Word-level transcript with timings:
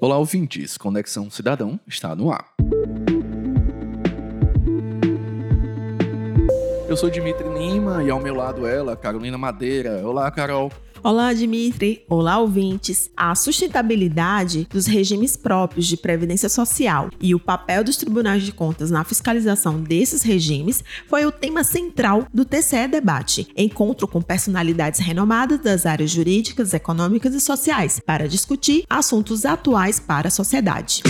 Olá, 0.00 0.16
ouvintes. 0.16 0.78
Conexão 0.78 1.28
Cidadão 1.28 1.80
está 1.84 2.14
no 2.14 2.30
ar. 2.30 2.54
Eu 6.88 6.96
sou 6.96 7.10
Dimitri 7.10 7.48
Lima 7.48 8.04
e 8.04 8.08
ao 8.08 8.20
meu 8.20 8.32
lado 8.32 8.64
ela, 8.64 8.96
Carolina 8.96 9.36
Madeira. 9.36 10.06
Olá, 10.06 10.30
Carol. 10.30 10.70
Olá, 11.02 11.32
Dimitri. 11.32 12.04
Olá, 12.08 12.38
ouvintes. 12.38 13.08
A 13.16 13.32
sustentabilidade 13.34 14.66
dos 14.68 14.86
regimes 14.86 15.36
próprios 15.36 15.86
de 15.86 15.96
previdência 15.96 16.48
social 16.48 17.08
e 17.20 17.34
o 17.34 17.40
papel 17.40 17.84
dos 17.84 17.96
tribunais 17.96 18.42
de 18.42 18.50
contas 18.50 18.90
na 18.90 19.04
fiscalização 19.04 19.80
desses 19.80 20.22
regimes 20.22 20.82
foi 21.06 21.24
o 21.24 21.30
tema 21.30 21.62
central 21.62 22.26
do 22.34 22.44
TCE 22.44 22.88
Debate, 22.88 23.46
encontro 23.56 24.08
com 24.08 24.20
personalidades 24.20 24.98
renomadas 24.98 25.60
das 25.60 25.86
áreas 25.86 26.10
jurídicas, 26.10 26.74
econômicas 26.74 27.32
e 27.32 27.40
sociais 27.40 28.00
para 28.04 28.28
discutir 28.28 28.84
assuntos 28.90 29.44
atuais 29.44 30.00
para 30.00 30.28
a 30.28 30.32
sociedade. 30.32 31.02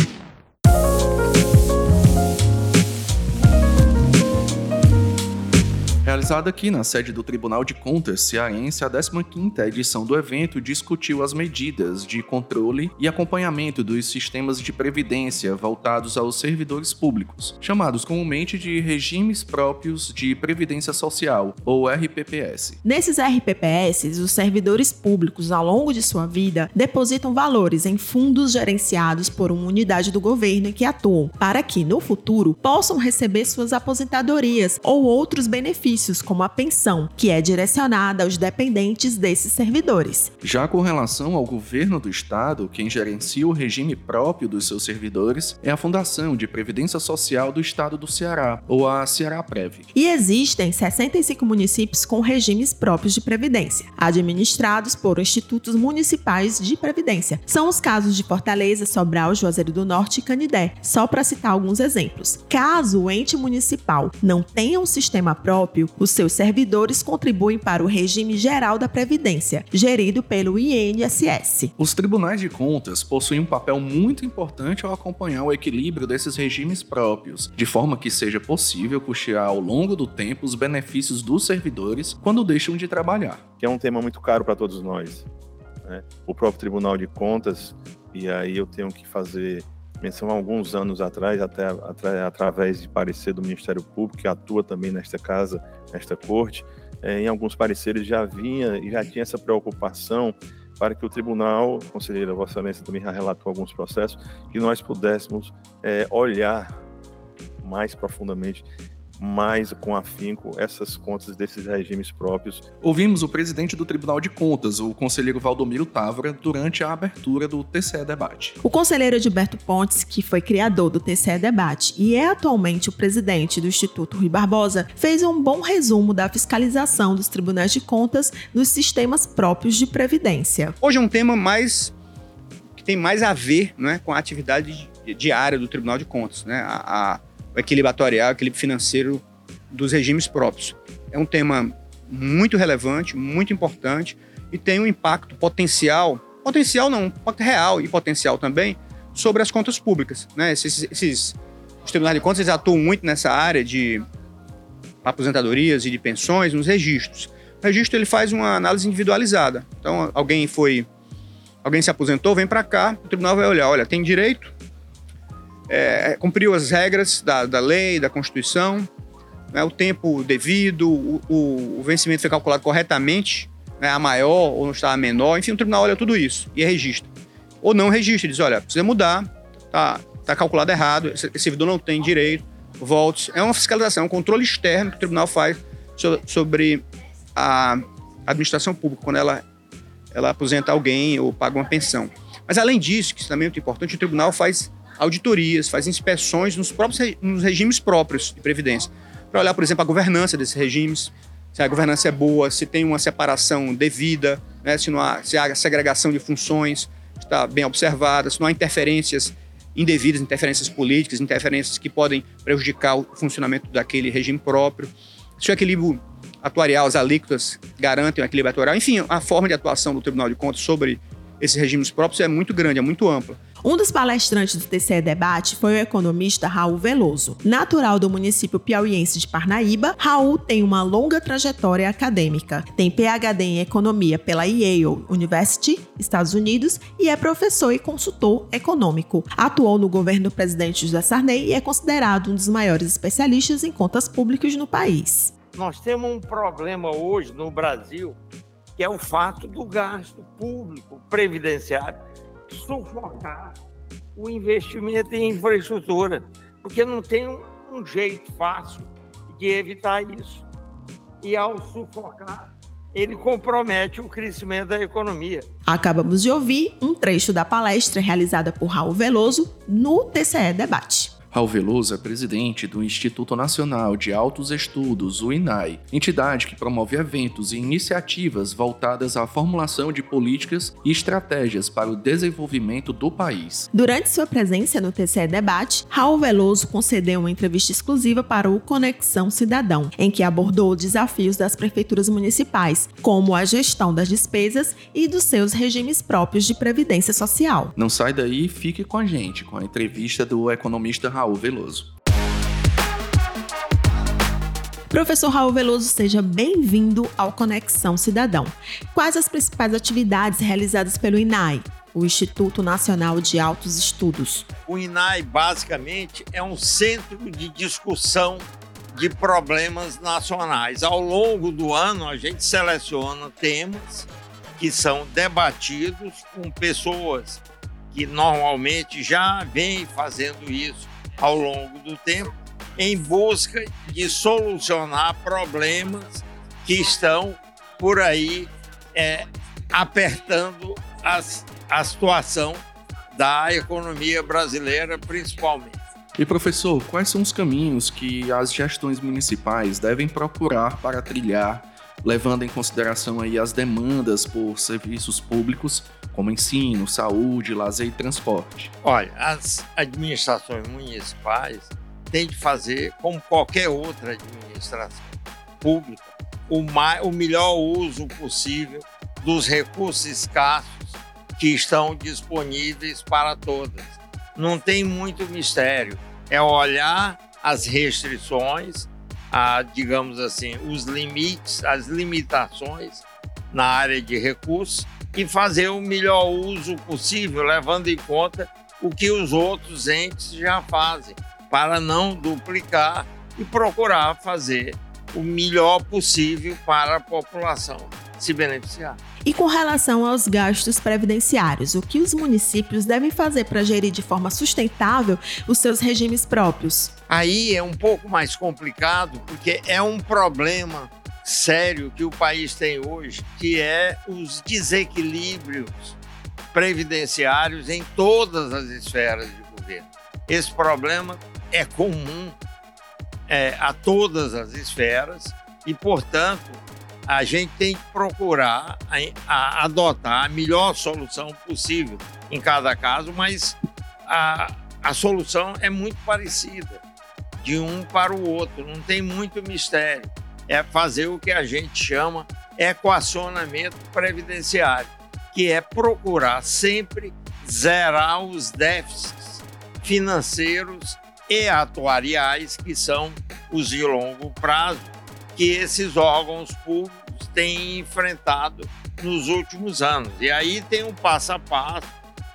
Realizada 6.19 6.51
aqui 6.51 6.69
na 6.69 6.83
sede 6.83 7.13
do 7.13 7.23
Tribunal 7.23 7.65
de 7.65 7.75
Contas 7.75 8.23
Cearense, 8.23 8.85
a 8.85 8.91
15ª 8.91 9.69
edição 9.69 10.05
do 10.05 10.19
evento 10.19 10.61
discutiu 10.61 11.23
as 11.23 11.33
medidas 11.33 12.05
de 12.05 12.25
controle 12.25 12.91
e 12.99 13.07
acompanhamento 13.07 13.85
dos 13.85 14.07
sistemas 14.07 14.61
de 14.61 14.73
previdência 14.73 15.55
voltados 15.55 16.19
aos 16.19 16.41
servidores 16.41 16.93
públicos, 16.93 17.57
chamados 17.61 18.05
comumente 18.05 18.59
de 18.59 18.81
regimes 18.81 19.45
próprios 19.45 20.13
de 20.13 20.35
previdência 20.35 20.93
social, 20.93 21.55
ou 21.65 21.89
RPPS. 21.89 22.77
Nesses 22.85 23.19
RPPS, 23.21 24.19
os 24.19 24.33
servidores 24.33 24.93
públicos, 24.93 25.53
ao 25.53 25.65
longo 25.65 25.93
de 25.93 26.03
sua 26.03 26.27
vida, 26.27 26.69
depositam 26.75 27.33
valores 27.33 27.87
em 27.87 27.97
fundos 27.97 28.51
gerenciados 28.51 29.29
por 29.29 29.53
uma 29.53 29.69
unidade 29.69 30.11
do 30.11 30.21
governo 30.21 30.73
que 30.73 30.85
atuam, 30.85 31.31
para 31.39 31.63
que, 31.63 31.85
no 31.85 32.01
futuro, 32.01 32.55
possam 32.55 32.97
receber 32.97 33.45
suas 33.45 33.73
aposentadorias 33.73 34.81
ou 34.83 35.05
outros 35.05 35.47
benefícios 35.47 36.08
benefícios, 36.09 36.23
como 36.23 36.43
a 36.43 36.49
pensão, 36.49 37.09
que 37.17 37.31
é 37.31 37.41
direcionada 37.41 38.25
aos 38.25 38.37
dependentes 38.37 39.17
desses 39.17 39.53
servidores. 39.53 40.33
Já 40.43 40.67
com 40.67 40.81
relação 40.81 41.35
ao 41.35 41.45
governo 41.45 42.01
do 42.01 42.09
estado, 42.09 42.69
quem 42.73 42.89
gerencia 42.89 43.47
o 43.47 43.53
regime 43.53 43.95
próprio 43.95 44.49
dos 44.49 44.67
seus 44.67 44.85
servidores 44.85 45.59
é 45.63 45.71
a 45.71 45.77
Fundação 45.77 46.37
de 46.37 46.47
Previdência 46.47 46.99
Social 46.99 47.53
do 47.53 47.61
Estado 47.61 47.99
do 47.99 48.07
Ceará, 48.07 48.63
ou 48.67 48.89
a 48.89 49.07
Ceará 49.07 49.43
Prev. 49.43 49.81
E 49.95 50.09
existem 50.09 50.73
65 50.73 51.45
municípios 51.45 52.05
com 52.05 52.21
regimes 52.21 52.73
próprios 52.73 53.15
de 53.15 53.21
previdência, 53.21 53.87
administrados 53.97 54.95
por 54.95 55.19
institutos 55.19 55.75
municipais 55.75 56.59
de 56.59 56.77
previdência. 56.77 57.41
São 57.47 57.69
os 57.69 57.81
casos 57.81 58.17
de 58.17 58.23
Fortaleza, 58.23 58.87
Sobral, 58.87 59.35
Juazeiro 59.35 59.73
do 59.73 59.85
Norte 59.85 60.19
e 60.19 60.23
Canidé, 60.23 60.75
só 60.83 61.07
para 61.07 61.25
citar 61.25 61.53
alguns 61.53 61.81
exemplos. 61.81 62.39
Caso 62.49 63.03
o 63.03 63.11
ente 63.11 63.37
municipal 63.37 64.11
não 64.23 64.43
tenha 64.43 64.81
um 64.81 64.87
sistema 64.87 65.35
próprio, 65.35 65.89
os 65.99 66.11
seus 66.11 66.33
servidores 66.33 67.03
contribuem 67.03 67.59
para 67.59 67.83
o 67.83 67.87
regime 67.87 68.37
geral 68.37 68.79
da 68.79 68.89
Previdência, 68.89 69.65
gerido 69.73 70.23
pelo 70.23 70.59
INSS. 70.59 71.73
Os 71.77 71.95
tribunais 71.95 72.41
de 72.41 72.49
contas 72.49 73.03
possuem 73.03 73.41
um 73.41 73.47
papel 73.47 73.81
muito 73.81 74.25
importante 74.25 74.85
ao 74.85 74.93
acompanhar 74.93 75.45
o 75.45 75.53
equilíbrio 75.53 76.07
desses 76.07 76.37
regimes 76.37 76.83
próprios, 76.83 77.53
de 77.57 77.67
forma 77.67 77.97
que 77.97 78.11
seja 78.11 78.41
possível 78.41 79.01
custear 79.01 79.49
ao 79.49 79.61
longo 79.61 79.97
do 79.97 80.07
tempo 80.07 80.45
os 80.45 80.55
benefícios 80.55 81.23
dos 81.23 81.47
servidores 81.47 82.15
quando 82.15 82.45
deixam 82.45 82.77
de 82.77 82.87
trabalhar. 82.87 83.39
Que 83.59 83.67
é 83.67 83.69
um 83.69 83.79
tema 83.79 84.01
muito 84.01 84.21
caro 84.21 84.45
para 84.45 84.57
todos 84.57 84.83
nós. 84.83 85.25
Né? 85.85 86.03
O 86.27 86.35
próprio 86.35 86.61
Tribunal 86.61 86.97
de 86.97 87.07
Contas, 87.07 87.75
e 88.15 88.29
aí 88.29 88.57
eu 88.57 88.67
tenho 88.67 88.89
que 88.89 89.07
fazer 89.07 89.65
menção 90.03 90.31
alguns 90.31 90.75
anos 90.75 91.01
atrás, 91.01 91.41
até 91.41 91.67
através 92.25 92.83
de 92.83 92.89
parecer 92.89 93.33
do 93.33 93.43
Ministério 93.43 93.83
Público, 93.83 94.23
que 94.23 94.29
atua 94.29 94.63
também 94.63 94.91
nesta 94.91 95.19
casa, 95.19 95.63
nesta 95.93 96.17
corte, 96.17 96.65
é, 97.03 97.21
em 97.21 97.29
alguns 97.29 97.55
pareceres 97.55 98.07
já 98.07 98.25
vinha 98.25 98.79
e 98.79 98.91
já 98.91 99.05
tinha 99.05 99.23
essa 99.23 99.39
preocupação 99.39 100.35
para 100.79 100.95
que 100.95 101.05
o 101.05 101.09
tribunal, 101.09 101.79
conselheira 101.93 102.33
Vossa 102.33 102.53
Excelência 102.53 102.85
também 102.85 103.03
já 103.03 103.11
relatou 103.11 103.51
alguns 103.51 103.73
processos, 103.73 104.17
que 104.53 104.59
nós 104.59 104.81
pudéssemos 104.81 105.53
é, 105.83 106.07
olhar 106.11 106.69
mais 107.65 107.95
profundamente 107.95 108.65
mais 109.21 109.73
com 109.81 109.97
afinco 109.97 110.53
essas 110.59 110.97
contas 110.97 111.37
desses 111.37 111.67
regimes 111.67 112.11
próprios. 112.11 112.63
Ouvimos 112.83 113.23
o 113.23 113.29
presidente 113.29 113.77
do 113.77 113.85
Tribunal 113.85 114.21
de 114.21 114.29
Contas, 114.29 114.81
o 114.81 114.95
conselheiro 114.95 115.41
Valdomiro 115.41 115.87
Távora, 115.87 116.33
durante 116.33 116.85
a 116.85 116.93
abertura 116.93 117.49
do 117.49 117.65
TCE 117.65 118.05
Debate. 118.05 118.55
O 118.63 118.71
conselheiro 118.71 119.17
Edilberto 119.17 119.57
Pontes, 119.59 120.05
que 120.05 120.23
foi 120.23 120.41
criador 120.41 120.91
do 120.91 121.01
TCE 121.01 121.39
Debate 121.39 121.95
e 121.97 122.15
é 122.15 122.29
atualmente 122.29 122.89
o 122.89 122.93
presidente 122.93 123.61
do 123.61 123.67
Instituto 123.67 124.17
Rui 124.19 124.29
Barbosa, 124.29 124.89
fez 124.95 125.23
um 125.23 125.43
bom 125.43 125.61
resumo 125.61 126.15
da 126.15 126.29
fiscalização 126.29 127.15
dos 127.15 127.29
tribunais 127.29 127.73
de 127.73 127.81
contas 127.81 128.33
nos 128.55 128.69
sistemas 128.69 129.27
próprios 129.27 129.77
de 129.77 129.87
previdência. 129.87 130.75
Hoje 130.81 130.99
é 130.99 131.01
um 131.01 131.09
tema 131.09 131.37
mais 131.37 131.93
que 132.77 132.85
tem 132.85 132.97
mais 132.97 133.23
a 133.23 133.33
ver 133.33 133.75
né, 133.77 134.01
com 134.05 134.13
a 134.13 134.19
atividade 134.19 134.89
diária 135.15 135.59
do 135.59 135.67
Tribunal 135.67 135.99
de 135.99 136.05
Contas, 136.05 136.45
né? 136.45 136.61
A, 136.61 137.15
a 137.15 137.21
o 137.59 137.61
equilíbrio 137.61 138.55
financeiro 138.55 139.21
dos 139.71 139.93
regimes 139.93 140.27
próprios. 140.27 140.75
É 141.11 141.19
um 141.19 141.27
tema 141.27 141.73
muito 142.09 142.57
relevante, 142.57 143.17
muito 143.17 143.53
importante 143.53 144.17
e 144.51 144.57
tem 144.57 144.81
um 144.81 144.87
impacto 144.87 145.35
potencial, 145.35 146.19
potencial 146.43 146.89
não, 146.89 147.13
real 147.39 147.81
e 147.81 147.89
potencial 147.89 148.39
também, 148.39 148.77
sobre 149.13 149.43
as 149.43 149.51
contas 149.51 149.79
públicas. 149.79 150.29
Né? 150.37 150.53
Esses, 150.53 150.87
esses, 150.91 151.35
os 151.85 151.91
tribunais 151.91 152.15
de 152.15 152.21
contas 152.21 152.39
eles 152.39 152.49
atuam 152.49 152.79
muito 152.79 153.05
nessa 153.05 153.31
área 153.31 153.65
de 153.65 154.01
aposentadorias 155.05 155.85
e 155.85 155.91
de 155.91 155.99
pensões, 155.99 156.53
nos 156.53 156.67
registros. 156.67 157.27
O 157.61 157.67
registro 157.67 157.99
ele 157.99 158.07
faz 158.07 158.33
uma 158.33 158.57
análise 158.57 158.87
individualizada. 158.87 159.67
Então, 159.81 160.11
alguém 160.15 160.47
foi, 160.47 160.87
alguém 161.65 161.83
se 161.83 161.91
aposentou, 161.91 162.35
vem 162.35 162.47
para 162.47 162.63
cá, 162.63 162.97
o 163.05 163.09
tribunal 163.09 163.35
vai 163.35 163.47
olhar, 163.47 163.69
olha, 163.69 163.85
tem 163.85 164.03
direito, 164.03 164.53
é, 165.69 166.17
cumpriu 166.19 166.55
as 166.55 166.71
regras 166.71 167.21
da, 167.23 167.45
da 167.45 167.61
lei, 167.61 168.01
da 168.01 168.09
Constituição, 168.09 168.87
né, 169.53 169.63
o 169.63 169.71
tempo 169.71 170.23
devido, 170.25 170.91
o, 170.91 171.21
o, 171.29 171.81
o, 171.81 171.83
vencimento 171.83 172.21
foi 172.21 172.31
calculado 172.31 172.63
corretamente, 172.63 173.51
né, 173.81 173.89
a 173.89 173.99
maior 173.99 174.53
ou 174.53 174.65
não 174.65 174.73
está 174.73 174.93
a 174.93 174.97
menor, 174.97 175.39
enfim, 175.39 175.53
o 175.53 175.57
tribunal 175.57 175.83
olha 175.83 175.97
tudo 175.97 176.17
isso 176.17 176.51
e 176.55 176.65
registra. 176.65 177.09
Ou 177.61 177.75
não 177.75 177.89
registra, 177.89 178.29
diz, 178.29 178.39
olha, 178.41 178.61
precisa 178.61 178.83
mudar, 178.83 179.25
tá, 179.71 180.01
tá 180.25 180.37
calculado 180.37 180.71
errado, 180.71 181.09
esse, 181.09 181.31
servidor 181.39 181.67
não 181.67 181.79
tem 181.79 182.01
direito, 182.01 182.45
volte. 182.75 183.31
É 183.35 183.43
uma 183.43 183.55
fiscalização, 183.55 184.05
é 184.05 184.07
um 184.07 184.09
controle 184.09 184.45
externo 184.45 184.91
que 184.91 184.97
o 184.97 185.01
tribunal 185.01 185.27
faz 185.27 185.57
sobre 186.27 186.85
a 187.35 187.79
administração 188.27 188.75
pública, 188.75 189.03
quando 189.03 189.17
ela, 189.17 189.43
ela 190.15 190.31
aposenta 190.31 190.71
alguém 190.71 191.19
ou 191.19 191.33
paga 191.33 191.59
uma 191.59 191.65
pensão. 191.65 192.11
Mas 192.47 192.57
além 192.57 192.79
disso, 192.79 193.15
que 193.15 193.21
isso 193.21 193.29
também 193.29 193.47
é 193.47 193.49
muito 193.49 193.59
importante, 193.59 193.95
o 193.95 193.99
tribunal 193.99 194.31
faz 194.33 194.71
auditorias, 194.99 195.69
faz 195.69 195.87
inspeções 195.87 196.57
nos 196.57 196.73
próprios 196.73 197.17
nos 197.21 197.43
regimes 197.43 197.79
próprios 197.79 198.33
de 198.35 198.41
previdência, 198.41 198.91
para 199.31 199.41
olhar, 199.41 199.55
por 199.55 199.63
exemplo, 199.63 199.83
a 199.83 199.85
governança 199.85 200.37
desses 200.37 200.55
regimes, 200.55 201.13
se 201.53 201.63
a 201.63 201.69
governança 201.69 202.09
é 202.09 202.13
boa, 202.13 202.51
se 202.51 202.67
tem 202.67 202.85
uma 202.85 202.99
separação 202.99 203.75
devida, 203.75 204.41
né, 204.63 204.79
se 204.79 204.91
não 204.91 205.01
há, 205.01 205.23
se 205.23 205.37
há 205.37 205.55
segregação 205.55 206.13
de 206.13 206.19
funções 206.19 206.89
está 207.19 207.47
bem 207.47 207.65
observada, 207.65 208.31
se 208.31 208.41
não 208.41 208.47
há 208.47 208.51
interferências 208.51 209.35
indevidas, 209.77 210.21
interferências 210.21 210.69
políticas, 210.69 211.21
interferências 211.21 211.79
que 211.79 211.89
podem 211.89 212.25
prejudicar 212.43 212.97
o 212.97 213.05
funcionamento 213.15 213.69
daquele 213.71 214.11
regime 214.11 214.39
próprio, 214.39 214.89
se 215.39 215.51
o 215.51 215.53
equilíbrio 215.53 216.01
atuarial, 216.43 216.87
as 216.87 216.97
alíquotas 216.97 217.59
garantem 217.79 218.23
o 218.23 218.27
equilíbrio 218.27 218.51
atuarial, 218.51 218.77
enfim, 218.77 219.05
a 219.09 219.21
forma 219.21 219.47
de 219.49 219.55
atuação 219.55 219.95
do 219.95 220.01
Tribunal 220.01 220.29
de 220.29 220.35
Contas 220.35 220.61
sobre 220.61 221.01
esses 221.41 221.57
regimes 221.57 221.91
próprios 221.91 222.21
é 222.21 222.29
muito 222.29 222.53
grande, 222.53 222.79
é 222.79 222.83
muito 222.83 223.09
ampla. 223.09 223.37
Um 223.65 223.77
dos 223.77 223.91
palestrantes 223.91 224.55
do 224.55 224.67
TCE 224.69 225.03
Debate 225.03 225.57
foi 225.57 225.75
o 225.75 225.79
economista 225.79 226.47
Raul 226.47 226.77
Veloso. 226.77 227.37
Natural 227.45 227.99
do 227.99 228.09
município 228.09 228.61
piauiense 228.61 229.19
de 229.19 229.27
Parnaíba, 229.27 229.97
Raul 229.99 230.39
tem 230.39 230.63
uma 230.63 230.83
longa 230.83 231.21
trajetória 231.21 231.89
acadêmica. 231.89 232.65
Tem 232.77 232.89
PhD 232.89 233.43
em 233.43 233.61
Economia 233.61 234.17
pela 234.17 234.45
Yale 234.45 235.05
University, 235.09 235.81
Estados 235.99 236.35
Unidos, 236.35 236.81
e 237.01 237.09
é 237.09 237.17
professor 237.17 237.73
e 237.73 237.81
consultor 237.81 238.47
econômico. 238.53 239.25
Atuou 239.37 239.77
no 239.77 239.89
governo 239.89 240.25
do 240.25 240.31
presidente 240.31 240.87
José 240.87 241.03
Sarney 241.03 241.47
e 241.47 241.53
é 241.53 241.61
considerado 241.61 242.31
um 242.31 242.37
dos 242.37 242.49
maiores 242.49 242.87
especialistas 242.87 243.65
em 243.65 243.73
contas 243.73 244.09
públicas 244.09 244.55
no 244.55 244.69
país. 244.69 245.35
Nós 245.57 245.81
temos 245.81 246.09
um 246.09 246.21
problema 246.21 246.95
hoje 246.95 247.33
no 247.33 247.51
Brasil 247.51 248.15
que 248.79 248.85
é 248.85 248.89
o 248.89 248.97
fato 248.97 249.49
do 249.49 249.65
gasto 249.65 250.25
público 250.39 251.03
previdenciário 251.11 251.99
sufocar 252.49 253.53
o 254.17 254.31
investimento 254.31 255.13
em 255.17 255.31
infraestrutura, 255.31 256.23
porque 256.63 256.85
não 256.85 257.03
tem 257.03 257.27
um, 257.27 257.41
um 257.73 257.85
jeito 257.85 258.33
fácil 258.35 258.87
de 259.37 259.49
evitar 259.49 260.09
isso. 260.17 260.47
E 261.25 261.37
ao 261.37 261.61
sufocar, 261.61 262.57
ele 262.95 263.17
compromete 263.17 264.01
o 264.01 264.09
crescimento 264.09 264.69
da 264.69 264.81
economia. 264.81 265.41
Acabamos 265.67 266.23
de 266.23 266.31
ouvir 266.31 266.79
um 266.81 266.95
trecho 266.95 267.33
da 267.33 267.45
palestra 267.45 268.01
realizada 268.01 268.53
por 268.53 268.67
Raul 268.67 268.93
Veloso 268.93 269.59
no 269.67 270.05
TCE 270.05 270.53
Debate. 270.53 271.18
Raul 271.31 271.47
Veloso 271.47 271.95
é 271.95 271.99
presidente 271.99 272.67
do 272.67 272.83
Instituto 272.83 273.37
Nacional 273.37 273.99
de 273.99 274.15
Altos 274.15 274.51
Estudos, 274.51 275.23
o 275.23 275.31
INAI, 275.31 275.79
entidade 275.93 276.47
que 276.47 276.57
promove 276.57 276.97
eventos 276.97 277.53
e 277.53 277.59
iniciativas 277.59 278.55
voltadas 278.55 279.15
à 279.15 279.27
formulação 279.27 279.93
de 279.93 280.03
políticas 280.03 280.75
e 280.83 280.91
estratégias 280.91 281.69
para 281.69 281.91
o 281.91 281.97
desenvolvimento 281.97 282.95
do 282.95 283.11
país. 283.11 283.69
Durante 283.75 284.09
sua 284.09 284.27
presença 284.27 284.81
no 284.81 284.91
TCE 284.91 285.27
Debate, 285.27 285.85
Raul 285.91 286.19
Veloso 286.19 286.67
concedeu 286.69 287.21
uma 287.21 287.31
entrevista 287.31 287.73
exclusiva 287.73 288.23
para 288.23 288.51
o 288.51 288.59
Conexão 288.59 289.31
Cidadão, 289.31 289.91
em 289.99 290.11
que 290.11 290.23
abordou 290.23 290.75
desafios 290.75 291.37
das 291.37 291.55
prefeituras 291.55 292.09
municipais, 292.09 292.89
como 293.03 293.35
a 293.35 293.45
gestão 293.45 293.93
das 293.93 294.09
despesas 294.09 294.75
e 294.95 295.07
dos 295.07 295.25
seus 295.25 295.53
regimes 295.53 296.01
próprios 296.01 296.47
de 296.47 296.55
previdência 296.55 297.13
social. 297.13 297.71
Não 297.77 297.91
sai 297.91 298.15
daí 298.15 298.47
e 298.47 298.49
fique 298.49 298.83
com 298.83 298.97
a 298.97 299.05
gente, 299.05 299.45
com 299.45 299.59
a 299.59 299.65
entrevista 299.65 300.25
do 300.25 300.51
economista 300.51 301.18
Raul 301.19 301.35
Veloso. 301.35 301.93
Professor 304.89 305.31
Raul 305.31 305.53
Veloso, 305.53 305.89
seja 305.89 306.23
bem-vindo 306.23 307.11
ao 307.19 307.33
Conexão 307.33 307.97
Cidadão. 307.97 308.47
Quais 308.95 309.17
as 309.17 309.29
principais 309.29 309.75
atividades 309.75 310.39
realizadas 310.39 310.97
pelo 310.97 311.19
INAI, 311.19 311.61
o 311.93 312.05
Instituto 312.05 312.63
Nacional 312.63 313.21
de 313.21 313.41
Altos 313.41 313.77
Estudos? 313.77 314.47
O 314.69 314.79
INAI, 314.79 315.23
basicamente, 315.23 316.25
é 316.33 316.41
um 316.41 316.57
centro 316.57 317.29
de 317.33 317.49
discussão 317.49 318.39
de 318.95 319.11
problemas 319.11 319.99
nacionais. 319.99 320.85
Ao 320.85 321.01
longo 321.01 321.51
do 321.51 321.75
ano, 321.75 322.09
a 322.09 322.17
gente 322.17 322.45
seleciona 322.45 323.29
temas 323.29 324.07
que 324.57 324.71
são 324.71 325.05
debatidos 325.13 326.13
com 326.33 326.49
pessoas 326.49 327.41
que 327.95 328.07
normalmente 328.07 329.03
já 329.03 329.45
vêm 329.45 329.87
fazendo 329.87 330.51
isso 330.51 330.89
ao 331.17 331.37
longo 331.37 331.79
do 331.81 331.97
tempo 331.97 332.35
em 332.79 332.97
busca 332.97 333.65
de 333.89 334.09
solucionar 334.09 335.15
problemas 335.25 336.25
que 336.65 336.75
estão 336.75 337.35
por 337.79 338.01
aí 338.01 338.49
é, 338.95 339.27
apertando 339.73 340.75
as, 341.03 341.45
a 341.69 341.83
situação 341.83 342.55
da 343.17 343.53
economia 343.53 344.23
brasileira, 344.23 344.97
principalmente. 344.97 345.79
E 346.19 346.25
professor, 346.25 346.83
quais 346.85 347.09
são 347.09 347.23
os 347.23 347.33
caminhos 347.33 347.91
que 347.91 348.31
as 348.31 348.53
gestões 348.53 349.01
municipais 349.01 349.79
devem 349.79 350.09
procurar 350.09 350.77
para 350.79 351.01
trilhar, 351.01 351.63
levando 352.05 352.45
em 352.45 352.49
consideração 352.49 353.21
aí 353.21 353.39
as 353.39 353.53
demandas 353.53 354.27
por 354.27 354.59
serviços 354.59 355.21
públicos 355.21 355.83
como 356.13 356.31
ensino, 356.31 356.87
saúde, 356.89 357.55
lazer 357.55 357.89
e 357.89 357.93
transporte? 357.93 358.71
Olha, 358.83 359.13
as 359.17 359.65
administrações 359.77 360.67
municipais 360.69 361.61
têm 362.11 362.27
de 362.27 362.37
fazer, 362.37 362.93
como 363.01 363.21
qualquer 363.21 363.69
outra 363.69 364.13
administração 364.13 365.05
pública, 365.61 366.03
o, 366.49 366.63
mais, 366.63 367.03
o 367.03 367.13
melhor 367.13 367.55
uso 367.55 368.07
possível 368.07 368.81
dos 369.25 369.47
recursos 369.47 370.07
escassos 370.07 370.69
que 371.39 371.55
estão 371.55 371.95
disponíveis 371.95 373.03
para 373.03 373.37
todas. 373.37 373.85
Não 374.37 374.59
tem 374.59 374.83
muito 374.83 375.25
mistério. 375.27 375.99
É 376.31 376.41
olhar 376.41 377.19
as 377.43 377.65
restrições, 377.65 378.89
a, 379.31 379.63
digamos 379.63 380.19
assim, 380.19 380.57
os 380.69 380.85
limites, 380.85 381.65
as 381.65 381.87
limitações 381.87 383.03
na 383.53 383.65
área 383.65 384.01
de 384.01 384.19
recursos 384.19 384.87
e 385.17 385.27
fazer 385.27 385.69
o 385.69 385.81
melhor 385.81 386.27
uso 386.27 386.77
possível, 386.77 387.43
levando 387.43 387.89
em 387.89 387.97
conta 387.97 388.49
o 388.81 388.91
que 388.91 389.11
os 389.11 389.33
outros 389.33 389.89
entes 389.89 390.33
já 390.33 390.63
fazem, 390.63 391.15
para 391.51 391.81
não 391.81 392.15
duplicar 392.15 393.07
e 393.39 393.45
procurar 393.45 394.15
fazer 394.17 394.75
o 395.15 395.21
melhor 395.21 395.83
possível 395.83 396.57
para 396.67 396.97
a 396.97 397.01
população 397.01 397.79
se 398.19 398.33
beneficiar. 398.33 398.97
E 399.25 399.33
com 399.33 399.47
relação 399.47 400.07
aos 400.07 400.27
gastos 400.27 400.81
previdenciários, 400.81 401.75
o 401.75 401.83
que 401.83 401.99
os 401.99 402.15
municípios 402.15 402.85
devem 402.85 403.11
fazer 403.11 403.45
para 403.45 403.63
gerir 403.63 403.91
de 403.91 404.03
forma 404.03 404.31
sustentável 404.31 405.19
os 405.47 405.59
seus 405.59 405.81
regimes 405.81 406.25
próprios? 406.25 406.91
Aí 407.09 407.55
é 407.55 407.63
um 407.63 407.75
pouco 407.75 408.09
mais 408.09 408.37
complicado, 408.37 409.21
porque 409.27 409.61
é 409.67 409.81
um 409.81 409.99
problema 409.99 410.91
sério 411.25 411.93
que 411.95 412.05
o 412.05 412.11
país 412.11 412.55
tem 412.55 412.85
hoje, 412.85 413.23
que 413.39 413.61
é 413.61 413.99
os 414.09 414.41
desequilíbrios 414.41 415.97
previdenciários 416.53 417.69
em 417.69 417.85
todas 417.95 418.53
as 418.53 418.65
esferas 418.71 419.29
de 419.29 419.43
governo. 419.57 419.89
Esse 420.29 420.51
problema 420.53 421.19
é 421.53 421.65
comum 421.65 422.31
é, 423.29 423.55
a 423.61 423.73
todas 423.73 424.35
as 424.35 424.55
esferas 424.55 425.25
e, 425.67 425.75
portanto, 425.75 426.51
a 427.09 427.25
gente 427.25 427.51
tem 427.57 427.75
que 427.75 427.83
procurar 427.91 428.77
a, 428.91 428.99
a 429.27 429.65
adotar 429.65 430.27
a 430.27 430.29
melhor 430.29 430.75
solução 430.75 431.35
possível 431.47 431.97
em 432.31 432.39
cada 432.39 432.77
caso, 432.77 433.15
mas 433.15 433.57
a, 434.07 434.53
a 434.83 434.93
solução 434.93 435.55
é 435.61 435.71
muito 435.71 435.97
parecida 436.05 436.83
de 437.43 437.59
um 437.59 437.83
para 437.83 438.15
o 438.15 438.29
outro, 438.29 438.63
não 438.63 438.79
tem 438.83 439.01
muito 439.01 439.43
mistério. 439.43 440.03
É 440.47 440.63
fazer 440.63 441.07
o 441.07 441.19
que 441.19 441.31
a 441.31 441.45
gente 441.45 441.83
chama 441.83 442.27
equacionamento 442.59 443.77
previdenciário, 443.91 444.89
que 445.33 445.51
é 445.51 445.63
procurar 445.63 446.43
sempre 446.43 447.13
zerar 447.51 448.21
os 448.21 448.51
déficits 448.51 449.43
financeiros 449.83 450.99
e 451.29 451.49
atuariais, 451.49 452.57
que 452.57 452.75
são 452.75 453.13
os 453.51 453.69
de 453.69 453.83
longo 453.83 454.31
prazo, 454.31 454.81
que 455.39 455.53
esses 455.53 455.97
órgãos 455.97 456.51
públicos 456.65 457.29
têm 457.33 457.79
enfrentado 457.79 458.69
nos 459.01 459.29
últimos 459.29 459.81
anos. 459.81 460.13
E 460.21 460.33
aí 460.33 460.61
tem 460.63 460.83
um 460.83 460.93
passo 460.93 461.33
a 461.33 461.39
passo, 461.39 461.87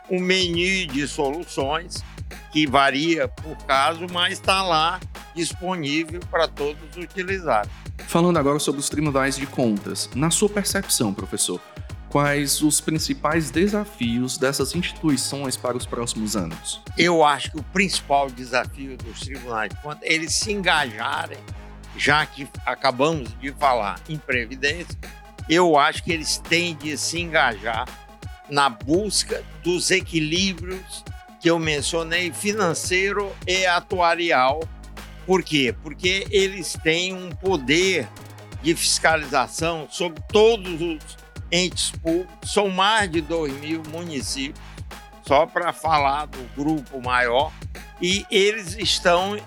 um 0.10 0.22
menu 0.22 0.88
de 0.88 1.06
soluções 1.06 2.02
que 2.54 2.66
varia 2.66 3.28
por 3.28 3.58
caso, 3.66 4.08
mas 4.10 4.34
está 4.34 4.64
lá 4.64 5.02
disponível 5.36 6.22
para 6.32 6.48
todos 6.48 6.96
utilizarem. 6.96 7.70
Falando 8.08 8.40
agora 8.40 8.58
sobre 8.58 8.80
os 8.80 8.88
tribunais 8.88 9.36
de 9.36 9.48
contas, 9.48 10.10
na 10.16 10.32
sua 10.32 10.48
percepção, 10.48 11.14
professor, 11.14 11.60
quais 12.10 12.62
os 12.62 12.80
principais 12.80 13.52
desafios 13.52 14.38
dessas 14.38 14.76
instituições 14.76 15.58
para 15.58 15.76
os 15.76 15.86
próximos 15.86 16.38
anos? 16.38 16.80
Eu 16.98 17.22
acho 17.22 17.52
que 17.52 17.60
o 17.60 17.64
principal 17.64 18.30
desafio 18.30 18.96
dos 18.96 19.20
tribunais 19.20 19.72
de 19.72 19.82
contas 19.82 20.04
é 20.04 20.14
eles 20.14 20.34
se 20.34 20.54
engajarem, 20.54 21.40
já 21.98 22.26
que 22.26 22.48
acabamos 22.66 23.30
de 23.40 23.52
falar 23.52 24.00
em 24.10 24.18
previdência, 24.18 24.98
eu 25.50 25.78
acho 25.78 26.04
que 26.04 26.12
eles 26.12 26.38
têm 26.38 26.76
de 26.76 26.98
se 26.98 27.20
engajar 27.20 27.88
na 28.50 28.70
busca 28.70 29.44
dos 29.64 29.92
equilíbrios 29.92 31.04
que 31.40 31.50
eu 31.50 31.60
mencionei, 31.60 32.32
financeiro 32.32 33.36
e 33.46 33.66
atuarial, 33.66 34.62
por 35.26 35.44
quê? 35.44 35.76
Porque 35.82 36.28
eles 36.32 36.78
têm 36.84 37.14
um 37.14 37.30
poder 37.30 38.08
de 38.62 38.76
fiscalização 38.76 39.88
sobre 39.90 40.22
todos 40.32 40.82
os 40.82 41.18
entes 41.52 41.92
públicos, 41.92 42.52
são 42.52 42.70
mais 42.70 43.12
de 43.12 43.22
2 43.22 43.54
mil 43.60 43.84
municípios, 43.90 44.60
só 45.26 45.46
para 45.46 45.72
falar 45.72 46.26
do 46.26 46.44
grupo 46.56 47.02
maior, 47.02 47.52
e 48.02 48.26
eles 48.30 48.76
estão, 48.76 49.38